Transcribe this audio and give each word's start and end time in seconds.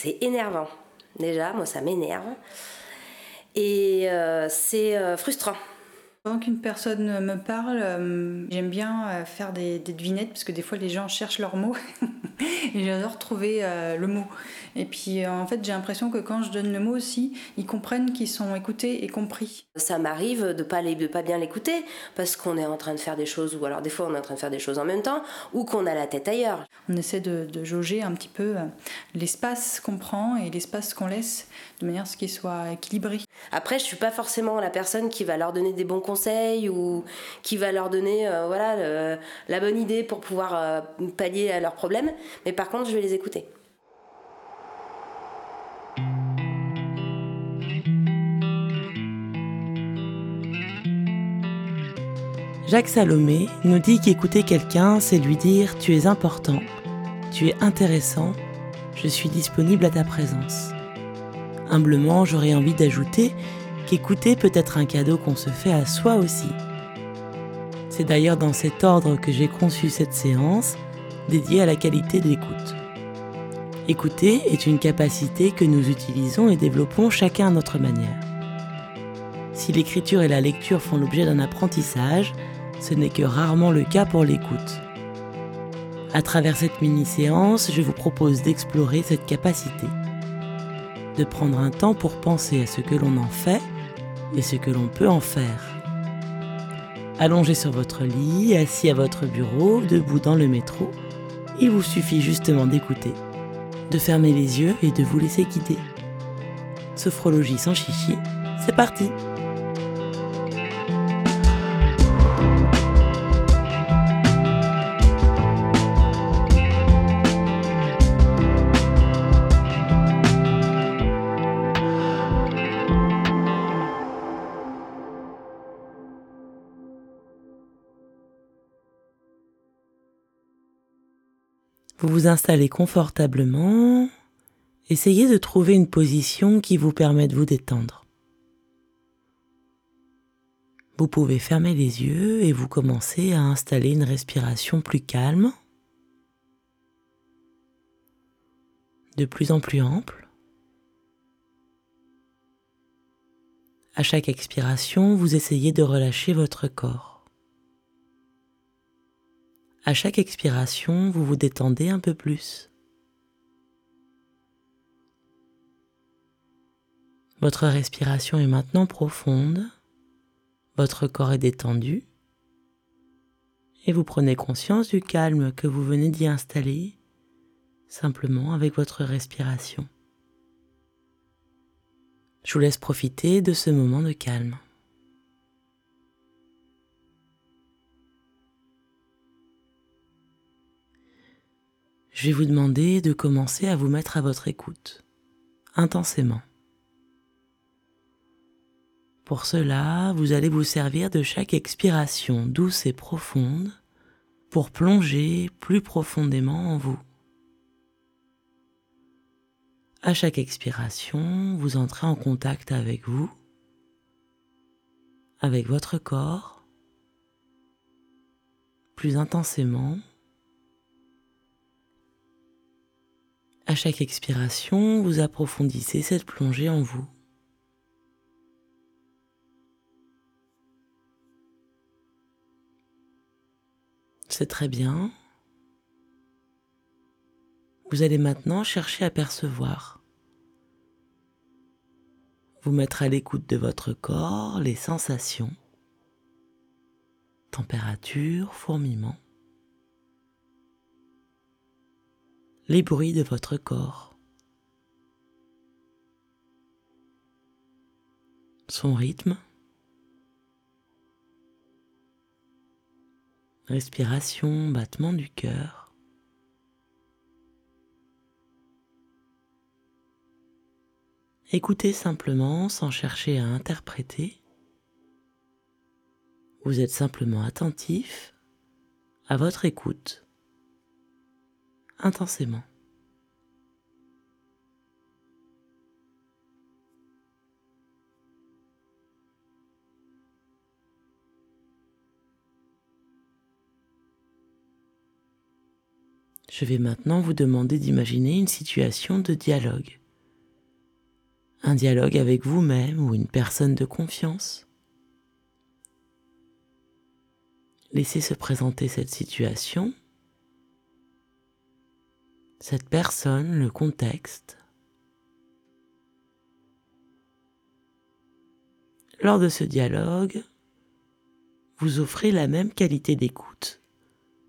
C'est 0.00 0.18
énervant. 0.20 0.68
Déjà, 1.18 1.52
moi, 1.54 1.66
ça 1.66 1.80
m'énerve. 1.80 2.36
Et 3.56 4.08
euh, 4.08 4.48
c'est 4.48 4.96
euh, 4.96 5.16
frustrant. 5.16 5.56
Pendant 6.28 6.40
qu'une 6.40 6.58
personne 6.58 7.24
me 7.24 7.36
parle, 7.36 7.80
euh, 7.82 8.44
j'aime 8.50 8.68
bien 8.68 9.24
faire 9.24 9.54
des, 9.54 9.78
des, 9.78 9.94
devinettes 9.94 10.28
parce 10.28 10.44
que 10.44 10.52
des 10.52 10.60
fois 10.60 10.76
les 10.76 10.90
gens 10.90 11.08
cherchent 11.08 11.38
leurs 11.38 11.56
mots 11.56 11.74
et 12.74 12.84
j'adore 12.84 13.18
trouver 13.18 13.62
le 13.98 14.06
mot. 14.06 14.26
Et 14.76 14.84
puis 14.84 15.26
en 15.26 15.46
fait 15.46 15.64
j'ai 15.64 15.72
l'impression 15.72 16.10
que 16.10 16.18
quand 16.18 16.42
je 16.42 16.50
donne 16.50 16.70
le 16.70 16.80
mot 16.80 16.94
aussi, 16.94 17.32
ils 17.56 17.64
comprennent 17.64 18.12
qu'ils 18.12 18.28
sont 18.28 18.54
écoutés 18.54 19.04
et 19.04 19.08
compris. 19.08 19.64
Ça 19.76 19.98
m'arrive 19.98 20.52
de 20.52 20.62
pas 20.62 20.82
de 20.82 21.06
pas 21.06 21.22
bien 21.22 21.38
l'écouter 21.38 21.82
parce 22.14 22.36
qu'on 22.36 22.58
est 22.58 22.66
en 22.66 22.76
train 22.76 22.92
de 22.92 23.00
faire 23.00 23.16
des 23.16 23.24
choses 23.24 23.56
ou 23.56 23.64
alors 23.64 23.80
des 23.80 23.88
fois 23.88 24.06
on 24.10 24.14
est 24.14 24.18
en 24.18 24.22
train 24.22 24.34
de 24.34 24.40
faire 24.40 24.50
des 24.50 24.58
choses 24.58 24.78
en 24.78 24.84
même 24.84 25.00
temps 25.00 25.22
ou 25.54 25.64
qu'on 25.64 25.86
a 25.86 25.94
la 25.94 26.06
tête 26.06 26.28
ailleurs. 26.28 26.66
On 26.90 26.96
essaie 26.98 27.20
de, 27.20 27.48
de 27.50 27.64
jauger 27.64 28.02
un 28.02 28.12
petit 28.12 28.28
peu 28.28 28.56
l'espace 29.14 29.80
qu'on 29.80 29.96
prend 29.96 30.36
et 30.36 30.50
l'espace 30.50 30.92
qu'on 30.92 31.06
laisse 31.06 31.48
de 31.80 31.86
manière 31.86 32.02
à 32.02 32.06
ce 32.06 32.18
qu'il 32.18 32.28
soit 32.28 32.72
équilibré. 32.72 33.20
Après 33.52 33.78
je 33.78 33.84
suis 33.84 33.96
pas 33.96 34.10
forcément 34.10 34.60
la 34.60 34.70
personne 34.70 35.08
qui 35.08 35.24
va 35.24 35.36
leur 35.36 35.52
donner 35.52 35.72
des 35.72 35.84
bons 35.84 36.00
conseils 36.00 36.68
ou 36.68 37.04
qui 37.42 37.56
va 37.56 37.72
leur 37.72 37.90
donner 37.90 38.28
euh, 38.28 38.46
voilà 38.46 39.18
la 39.48 39.60
bonne 39.60 39.78
idée 39.78 40.02
pour 40.02 40.20
pouvoir 40.20 40.54
euh, 40.54 40.80
pallier 41.16 41.50
à 41.50 41.60
leurs 41.60 41.74
problèmes, 41.74 42.10
mais 42.44 42.52
par 42.52 42.68
contre 42.68 42.88
je 42.90 42.94
vais 42.94 43.02
les 43.02 43.14
écouter. 43.14 43.46
Jacques 52.68 52.88
Salomé 52.88 53.48
nous 53.64 53.78
dit 53.78 53.98
qu'écouter 53.98 54.42
quelqu'un, 54.42 55.00
c'est 55.00 55.16
lui 55.16 55.36
dire 55.36 55.78
Tu 55.78 55.96
es 55.96 56.06
important, 56.06 56.60
tu 57.32 57.48
es 57.48 57.54
intéressant, 57.62 58.34
je 58.94 59.08
suis 59.08 59.30
disponible 59.30 59.86
à 59.86 59.90
ta 59.90 60.04
présence. 60.04 60.77
Humblement, 61.70 62.24
j'aurais 62.24 62.54
envie 62.54 62.74
d'ajouter 62.74 63.32
qu'écouter 63.86 64.36
peut 64.36 64.50
être 64.54 64.78
un 64.78 64.84
cadeau 64.84 65.18
qu'on 65.18 65.36
se 65.36 65.50
fait 65.50 65.72
à 65.72 65.86
soi 65.86 66.16
aussi. 66.16 66.48
C'est 67.88 68.04
d'ailleurs 68.04 68.36
dans 68.36 68.52
cet 68.52 68.84
ordre 68.84 69.16
que 69.16 69.32
j'ai 69.32 69.48
conçu 69.48 69.90
cette 69.90 70.12
séance 70.12 70.76
dédiée 71.28 71.62
à 71.62 71.66
la 71.66 71.76
qualité 71.76 72.20
de 72.20 72.28
l'écoute. 72.28 72.74
Écouter 73.88 74.42
est 74.52 74.66
une 74.66 74.78
capacité 74.78 75.50
que 75.50 75.64
nous 75.64 75.88
utilisons 75.88 76.50
et 76.50 76.56
développons 76.56 77.08
chacun 77.10 77.48
à 77.48 77.50
notre 77.50 77.78
manière. 77.78 78.20
Si 79.54 79.72
l'écriture 79.72 80.22
et 80.22 80.28
la 80.28 80.40
lecture 80.40 80.80
font 80.80 80.98
l'objet 80.98 81.24
d'un 81.24 81.38
apprentissage, 81.38 82.34
ce 82.80 82.94
n'est 82.94 83.08
que 83.08 83.22
rarement 83.22 83.70
le 83.70 83.84
cas 83.84 84.04
pour 84.04 84.24
l'écoute. 84.24 84.80
À 86.14 86.22
travers 86.22 86.56
cette 86.56 86.80
mini-séance, 86.80 87.70
je 87.72 87.82
vous 87.82 87.92
propose 87.92 88.42
d'explorer 88.42 89.02
cette 89.02 89.26
capacité, 89.26 89.86
de 91.18 91.24
prendre 91.24 91.58
un 91.58 91.70
temps 91.70 91.94
pour 91.94 92.12
penser 92.20 92.62
à 92.62 92.66
ce 92.66 92.80
que 92.80 92.94
l'on 92.94 93.16
en 93.16 93.28
fait 93.28 93.60
et 94.36 94.42
ce 94.42 94.56
que 94.56 94.70
l'on 94.70 94.86
peut 94.86 95.08
en 95.08 95.20
faire. 95.20 95.64
Allongé 97.18 97.54
sur 97.54 97.72
votre 97.72 98.04
lit, 98.04 98.56
assis 98.56 98.88
à 98.88 98.94
votre 98.94 99.26
bureau, 99.26 99.80
debout 99.80 100.20
dans 100.20 100.36
le 100.36 100.46
métro, 100.46 100.90
il 101.60 101.70
vous 101.70 101.82
suffit 101.82 102.20
justement 102.20 102.66
d'écouter, 102.66 103.12
de 103.90 103.98
fermer 103.98 104.32
les 104.32 104.60
yeux 104.60 104.76
et 104.82 104.92
de 104.92 105.02
vous 105.02 105.18
laisser 105.18 105.44
guider. 105.44 105.78
Sophrologie 106.94 107.58
sans 107.58 107.74
chichi, 107.74 108.14
c'est 108.64 108.76
parti! 108.76 109.10
Vous 131.98 132.08
vous 132.08 132.26
installez 132.28 132.68
confortablement. 132.68 134.08
Essayez 134.88 135.28
de 135.28 135.36
trouver 135.36 135.74
une 135.74 135.88
position 135.88 136.60
qui 136.60 136.76
vous 136.76 136.92
permet 136.92 137.26
de 137.26 137.34
vous 137.34 137.44
détendre. 137.44 138.06
Vous 140.96 141.08
pouvez 141.08 141.40
fermer 141.40 141.74
les 141.74 142.02
yeux 142.02 142.42
et 142.42 142.52
vous 142.52 142.68
commencez 142.68 143.32
à 143.32 143.40
installer 143.40 143.90
une 143.90 144.04
respiration 144.04 144.80
plus 144.80 145.00
calme, 145.00 145.52
de 149.16 149.24
plus 149.24 149.50
en 149.50 149.58
plus 149.58 149.82
ample. 149.82 150.28
À 153.96 154.04
chaque 154.04 154.28
expiration, 154.28 155.16
vous 155.16 155.34
essayez 155.34 155.72
de 155.72 155.82
relâcher 155.82 156.32
votre 156.32 156.68
corps. 156.68 157.17
À 159.88 159.94
chaque 159.94 160.18
expiration, 160.18 161.10
vous 161.10 161.24
vous 161.24 161.36
détendez 161.36 161.88
un 161.88 161.98
peu 161.98 162.12
plus. 162.12 162.70
Votre 167.40 167.66
respiration 167.66 168.38
est 168.38 168.46
maintenant 168.46 168.84
profonde, 168.84 169.64
votre 170.76 171.06
corps 171.06 171.32
est 171.32 171.38
détendu 171.38 172.02
et 173.86 173.94
vous 173.94 174.04
prenez 174.04 174.36
conscience 174.36 174.88
du 174.88 175.00
calme 175.00 175.52
que 175.52 175.66
vous 175.66 175.82
venez 175.82 176.10
d'y 176.10 176.26
installer 176.26 176.98
simplement 177.88 178.52
avec 178.52 178.74
votre 178.74 179.04
respiration. 179.04 179.88
Je 182.44 182.52
vous 182.52 182.60
laisse 182.60 182.76
profiter 182.76 183.40
de 183.40 183.54
ce 183.54 183.70
moment 183.70 184.02
de 184.02 184.12
calme. 184.12 184.58
Je 192.18 192.26
vais 192.26 192.32
vous 192.32 192.46
demander 192.46 193.00
de 193.00 193.12
commencer 193.12 193.68
à 193.68 193.76
vous 193.76 193.86
mettre 193.86 194.16
à 194.16 194.20
votre 194.20 194.48
écoute, 194.48 195.04
intensément. 195.76 196.42
Pour 199.24 199.46
cela, 199.46 200.12
vous 200.14 200.32
allez 200.32 200.48
vous 200.48 200.64
servir 200.64 201.10
de 201.10 201.22
chaque 201.22 201.54
expiration 201.54 202.44
douce 202.44 202.86
et 202.86 202.92
profonde 202.92 203.70
pour 204.50 204.72
plonger 204.72 205.48
plus 205.60 205.80
profondément 205.80 206.74
en 206.74 206.76
vous. 206.76 206.98
À 210.02 210.12
chaque 210.12 210.38
expiration, 210.38 211.54
vous 211.56 211.76
entrez 211.76 212.08
en 212.08 212.16
contact 212.16 212.72
avec 212.72 213.08
vous, 213.08 213.30
avec 215.38 215.68
votre 215.68 215.98
corps, 215.98 216.66
plus 218.96 219.16
intensément 219.16 219.98
À 223.70 223.74
chaque 223.74 224.00
expiration, 224.00 225.02
vous 225.02 225.20
approfondissez 225.20 226.00
cette 226.00 226.24
plongée 226.24 226.70
en 226.70 226.80
vous. 226.80 227.06
C'est 234.30 234.46
très 234.46 234.68
bien. 234.68 235.12
Vous 237.90 238.00
allez 238.00 238.16
maintenant 238.16 238.64
chercher 238.64 239.04
à 239.04 239.10
percevoir. 239.10 240.02
Vous 242.62 242.72
mettre 242.72 243.02
à 243.02 243.10
l'écoute 243.10 243.46
de 243.50 243.58
votre 243.58 243.92
corps, 243.92 244.60
les 244.60 244.76
sensations, 244.76 245.52
température, 247.50 248.54
fourmillement. 248.54 249.16
Les 252.68 252.82
bruits 252.82 253.14
de 253.14 253.22
votre 253.22 253.56
corps, 253.56 254.14
son 258.68 258.92
rythme, 258.92 259.38
respiration, 263.64 264.68
battement 264.68 265.14
du 265.14 265.30
cœur. 265.30 265.94
Écoutez 271.50 271.94
simplement 271.94 272.68
sans 272.68 272.90
chercher 272.90 273.38
à 273.38 273.46
interpréter. 273.46 274.42
Vous 276.66 276.80
êtes 276.80 276.90
simplement 276.90 277.42
attentif 277.42 278.34
à 279.26 279.38
votre 279.38 279.64
écoute 279.64 280.27
intensément. 281.98 282.62
Je 296.50 296.64
vais 296.64 296.78
maintenant 296.78 297.20
vous 297.20 297.34
demander 297.34 297.78
d'imaginer 297.78 298.36
une 298.36 298.48
situation 298.48 299.20
de 299.20 299.34
dialogue. 299.34 300.00
Un 301.62 301.76
dialogue 301.76 302.16
avec 302.16 302.44
vous-même 302.44 302.98
ou 302.98 303.14
une 303.14 303.28
personne 303.28 303.76
de 303.76 303.84
confiance. 303.84 304.66
Laissez 307.92 308.20
se 308.20 308.34
présenter 308.34 308.88
cette 308.88 309.10
situation, 309.10 309.92
cette 312.60 312.88
personne, 312.88 313.58
le 313.58 313.70
contexte. 313.70 314.58
Lors 319.20 319.38
de 319.38 319.48
ce 319.48 319.64
dialogue, 319.64 320.42
vous 321.78 322.00
offrez 322.00 322.32
la 322.32 322.48
même 322.48 322.72
qualité 322.72 323.14
d'écoute 323.14 323.82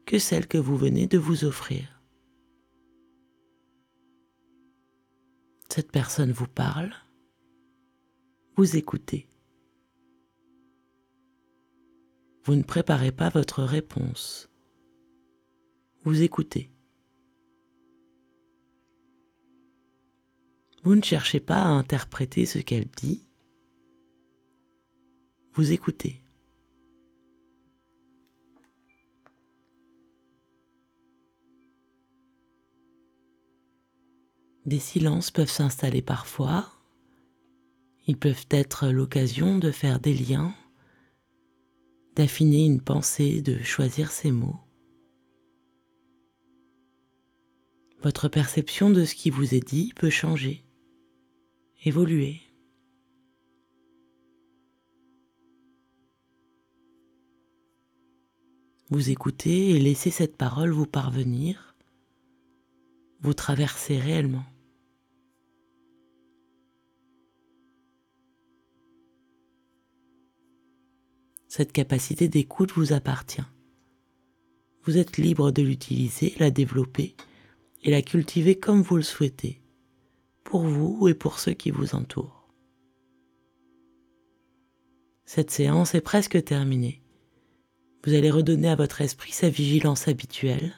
que 0.05 0.17
celle 0.17 0.47
que 0.47 0.57
vous 0.57 0.75
venez 0.75 1.05
de 1.05 1.19
vous 1.19 1.45
offrir. 1.45 2.01
Cette 5.69 5.91
personne 5.91 6.31
vous 6.31 6.47
parle, 6.47 6.93
vous 8.55 8.75
écoutez. 8.75 9.27
Vous 12.43 12.55
ne 12.55 12.63
préparez 12.63 13.11
pas 13.11 13.29
votre 13.29 13.61
réponse, 13.61 14.49
vous 16.03 16.23
écoutez. 16.23 16.71
Vous 20.83 20.95
ne 20.95 21.03
cherchez 21.03 21.39
pas 21.39 21.61
à 21.61 21.67
interpréter 21.67 22.45
ce 22.45 22.59
qu'elle 22.59 22.87
dit, 22.87 23.25
vous 25.53 25.71
écoutez. 25.73 26.21
Des 34.65 34.79
silences 34.79 35.31
peuvent 35.31 35.49
s'installer 35.49 36.01
parfois. 36.01 36.71
Ils 38.07 38.17
peuvent 38.17 38.45
être 38.51 38.87
l'occasion 38.87 39.57
de 39.57 39.71
faire 39.71 39.99
des 39.99 40.13
liens, 40.13 40.53
d'affiner 42.15 42.65
une 42.65 42.79
pensée, 42.79 43.41
de 43.41 43.61
choisir 43.63 44.11
ses 44.11 44.31
mots. 44.31 44.59
Votre 48.01 48.29
perception 48.29 48.91
de 48.91 49.03
ce 49.03 49.15
qui 49.15 49.29
vous 49.29 49.55
est 49.55 49.67
dit 49.67 49.91
peut 49.95 50.09
changer, 50.09 50.63
évoluer. 51.83 52.41
Vous 58.89 59.11
écoutez 59.11 59.75
et 59.75 59.79
laissez 59.79 60.09
cette 60.09 60.35
parole 60.35 60.71
vous 60.71 60.87
parvenir, 60.87 61.75
vous 63.21 63.35
traverser 63.35 63.99
réellement. 63.99 64.45
Cette 71.47 71.71
capacité 71.71 72.27
d'écoute 72.27 72.71
vous 72.71 72.93
appartient. 72.93 73.43
Vous 74.83 74.97
êtes 74.97 75.17
libre 75.17 75.51
de 75.51 75.61
l'utiliser, 75.61 76.33
la 76.39 76.49
développer 76.49 77.15
et 77.83 77.91
la 77.91 78.01
cultiver 78.01 78.57
comme 78.57 78.81
vous 78.81 78.97
le 78.97 79.03
souhaitez, 79.03 79.61
pour 80.49 80.61
vous 80.61 81.07
et 81.07 81.13
pour 81.13 81.37
ceux 81.37 81.53
qui 81.53 81.69
vous 81.69 81.93
entourent. 81.93 82.47
Cette 85.25 85.51
séance 85.51 85.93
est 85.93 86.01
presque 86.01 86.43
terminée. 86.43 87.03
Vous 88.03 88.15
allez 88.15 88.31
redonner 88.31 88.69
à 88.69 88.75
votre 88.75 89.01
esprit 89.01 89.31
sa 89.31 89.47
vigilance 89.47 90.07
habituelle, 90.07 90.73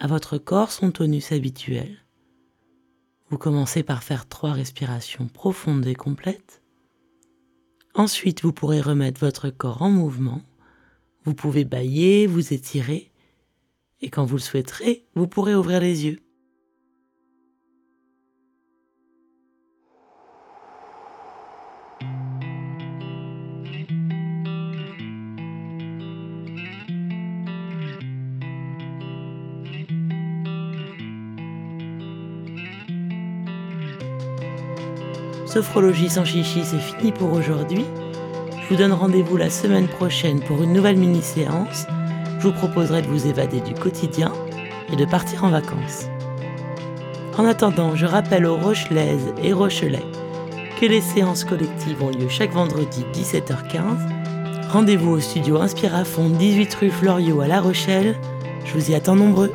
à 0.00 0.08
votre 0.08 0.38
corps 0.38 0.72
son 0.72 0.90
tonus 0.90 1.30
habituel. 1.30 2.04
Vous 3.28 3.38
commencez 3.38 3.84
par 3.84 4.02
faire 4.02 4.28
trois 4.28 4.52
respirations 4.52 5.28
profondes 5.28 5.86
et 5.86 5.94
complètes. 5.94 6.60
Ensuite, 7.94 8.42
vous 8.42 8.52
pourrez 8.52 8.80
remettre 8.80 9.20
votre 9.20 9.50
corps 9.50 9.82
en 9.82 9.90
mouvement. 9.90 10.42
Vous 11.24 11.34
pouvez 11.34 11.64
bailler, 11.64 12.26
vous 12.26 12.52
étirer. 12.52 13.12
Et 14.00 14.10
quand 14.10 14.24
vous 14.24 14.36
le 14.36 14.42
souhaiterez, 14.42 15.06
vous 15.14 15.28
pourrez 15.28 15.54
ouvrir 15.54 15.78
les 15.78 16.06
yeux. 16.06 16.20
Sophrologie 35.50 36.08
sans 36.08 36.24
chichi, 36.24 36.60
c'est 36.64 36.78
fini 36.78 37.10
pour 37.10 37.32
aujourd'hui. 37.32 37.84
Je 38.62 38.68
vous 38.68 38.76
donne 38.76 38.92
rendez-vous 38.92 39.36
la 39.36 39.50
semaine 39.50 39.88
prochaine 39.88 40.38
pour 40.38 40.62
une 40.62 40.72
nouvelle 40.72 40.96
mini-séance. 40.96 41.88
Je 42.38 42.46
vous 42.46 42.52
proposerai 42.52 43.02
de 43.02 43.08
vous 43.08 43.26
évader 43.26 43.60
du 43.60 43.74
quotidien 43.74 44.32
et 44.92 44.94
de 44.94 45.04
partir 45.04 45.42
en 45.42 45.48
vacances. 45.48 46.06
En 47.36 47.46
attendant, 47.46 47.96
je 47.96 48.06
rappelle 48.06 48.46
aux 48.46 48.56
Rochelaises 48.56 49.34
et 49.42 49.52
Rochelais 49.52 50.04
que 50.80 50.86
les 50.86 51.00
séances 51.00 51.42
collectives 51.42 52.00
ont 52.00 52.10
lieu 52.10 52.28
chaque 52.28 52.52
vendredi 52.52 53.04
17h15. 53.12 54.68
Rendez-vous 54.68 55.10
au 55.10 55.20
studio 55.20 55.60
Inspirafond 55.60 56.28
18 56.28 56.74
rue 56.74 56.90
Floriot 56.90 57.40
à 57.40 57.48
La 57.48 57.60
Rochelle. 57.60 58.14
Je 58.64 58.74
vous 58.74 58.92
y 58.92 58.94
attends 58.94 59.16
nombreux. 59.16 59.52